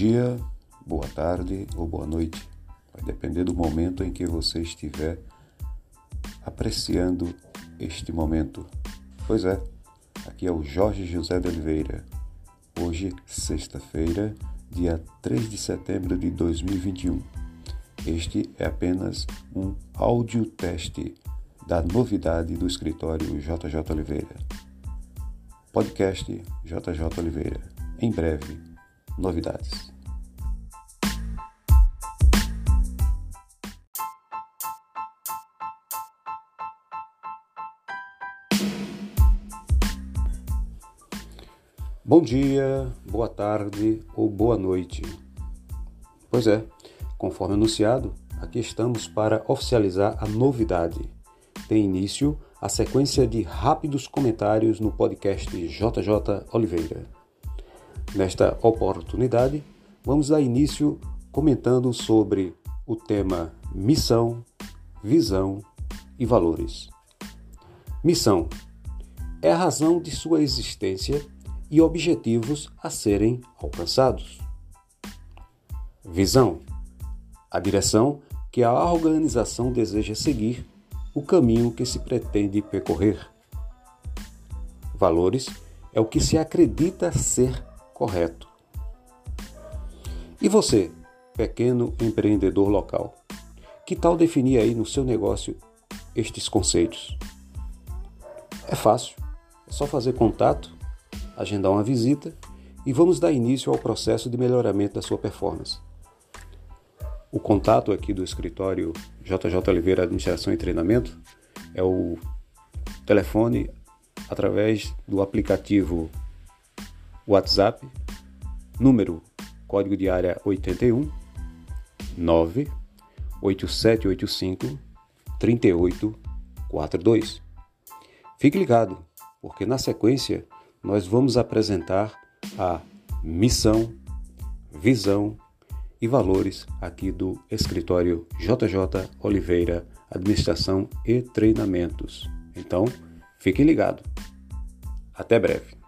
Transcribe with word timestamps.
dia, 0.00 0.40
boa 0.86 1.06
tarde 1.08 1.66
ou 1.76 1.86
boa 1.86 2.06
noite. 2.06 2.48
Vai 2.90 3.04
depender 3.04 3.44
do 3.44 3.52
momento 3.52 4.02
em 4.02 4.10
que 4.10 4.24
você 4.24 4.62
estiver 4.62 5.18
apreciando 6.42 7.34
este 7.78 8.10
momento. 8.10 8.64
Pois 9.26 9.44
é, 9.44 9.62
aqui 10.26 10.46
é 10.46 10.50
o 10.50 10.62
Jorge 10.62 11.04
José 11.04 11.38
de 11.38 11.48
Oliveira. 11.48 12.02
Hoje, 12.80 13.12
sexta-feira, 13.26 14.34
dia 14.70 15.04
3 15.20 15.50
de 15.50 15.58
setembro 15.58 16.16
de 16.16 16.30
2021. 16.30 17.22
Este 18.06 18.48
é 18.58 18.64
apenas 18.64 19.26
um 19.54 19.74
áudio 19.92 20.46
teste 20.46 21.14
da 21.66 21.82
novidade 21.82 22.56
do 22.56 22.66
escritório 22.66 23.38
JJ 23.38 23.84
Oliveira. 23.90 24.36
Podcast 25.70 26.42
JJ 26.64 27.18
Oliveira. 27.18 27.60
Em 28.00 28.10
breve, 28.10 28.69
novidades. 29.18 29.90
Bom 42.10 42.20
dia, 42.20 42.92
boa 43.08 43.28
tarde 43.28 44.00
ou 44.16 44.28
boa 44.28 44.58
noite. 44.58 45.02
Pois 46.28 46.48
é, 46.48 46.64
conforme 47.16 47.54
anunciado, 47.54 48.12
aqui 48.40 48.58
estamos 48.58 49.06
para 49.06 49.44
oficializar 49.46 50.16
a 50.18 50.26
novidade. 50.26 51.00
Tem 51.68 51.84
início 51.84 52.36
a 52.60 52.68
sequência 52.68 53.28
de 53.28 53.42
rápidos 53.42 54.08
comentários 54.08 54.80
no 54.80 54.90
podcast 54.90 55.50
JJ 55.56 56.46
Oliveira. 56.52 57.19
Nesta 58.14 58.58
oportunidade, 58.60 59.62
vamos 60.04 60.28
dar 60.28 60.40
início 60.40 60.98
comentando 61.30 61.92
sobre 61.92 62.54
o 62.84 62.96
tema 62.96 63.52
missão, 63.72 64.44
visão 65.02 65.62
e 66.18 66.26
valores. 66.26 66.88
Missão 68.02 68.48
é 69.40 69.52
a 69.52 69.56
razão 69.56 70.00
de 70.00 70.10
sua 70.10 70.42
existência 70.42 71.24
e 71.70 71.80
objetivos 71.80 72.68
a 72.82 72.90
serem 72.90 73.40
alcançados. 73.62 74.38
Visão 76.04 76.60
a 77.50 77.58
direção 77.58 78.20
que 78.50 78.62
a 78.62 78.72
organização 78.72 79.72
deseja 79.72 80.14
seguir, 80.14 80.66
o 81.14 81.22
caminho 81.22 81.72
que 81.72 81.84
se 81.84 81.98
pretende 81.98 82.62
percorrer. 82.62 83.28
Valores 84.94 85.48
é 85.92 86.00
o 86.00 86.04
que 86.04 86.20
se 86.20 86.38
acredita 86.38 87.10
ser 87.10 87.69
correto. 88.00 88.48
E 90.40 90.48
você, 90.48 90.90
pequeno 91.36 91.94
empreendedor 92.00 92.66
local, 92.70 93.14
que 93.84 93.94
tal 93.94 94.16
definir 94.16 94.58
aí 94.58 94.74
no 94.74 94.86
seu 94.86 95.04
negócio 95.04 95.54
estes 96.16 96.48
conceitos? 96.48 97.18
É 98.66 98.74
fácil, 98.74 99.14
é 99.68 99.70
só 99.70 99.86
fazer 99.86 100.14
contato, 100.14 100.74
agendar 101.36 101.70
uma 101.70 101.82
visita 101.82 102.34
e 102.86 102.92
vamos 102.94 103.20
dar 103.20 103.32
início 103.32 103.70
ao 103.70 103.78
processo 103.78 104.30
de 104.30 104.38
melhoramento 104.38 104.94
da 104.94 105.02
sua 105.02 105.18
performance. 105.18 105.78
O 107.30 107.38
contato 107.38 107.92
aqui 107.92 108.14
do 108.14 108.24
escritório 108.24 108.94
JJ 109.22 109.56
Oliveira 109.68 110.04
Administração 110.04 110.54
e 110.54 110.56
Treinamento 110.56 111.20
é 111.74 111.82
o 111.82 112.16
telefone 113.04 113.70
através 114.26 114.94
do 115.06 115.20
aplicativo 115.20 116.08
WhatsApp, 117.30 117.86
número 118.80 119.22
código 119.68 119.96
de 119.96 120.10
área 120.10 120.40
81 120.44 121.08
98785 122.18 124.76
3842. 125.38 127.40
Fique 128.36 128.58
ligado, 128.58 128.98
porque 129.40 129.64
na 129.64 129.78
sequência 129.78 130.44
nós 130.82 131.06
vamos 131.06 131.36
apresentar 131.36 132.12
a 132.58 132.80
missão, 133.22 133.94
visão 134.72 135.36
e 136.00 136.08
valores 136.08 136.66
aqui 136.80 137.12
do 137.12 137.40
escritório 137.48 138.26
JJ 138.40 139.08
Oliveira 139.20 139.86
Administração 140.10 140.88
e 141.06 141.22
Treinamentos. 141.22 142.28
Então, 142.56 142.86
fique 143.38 143.62
ligado. 143.62 144.02
Até 145.14 145.38
breve. 145.38 145.78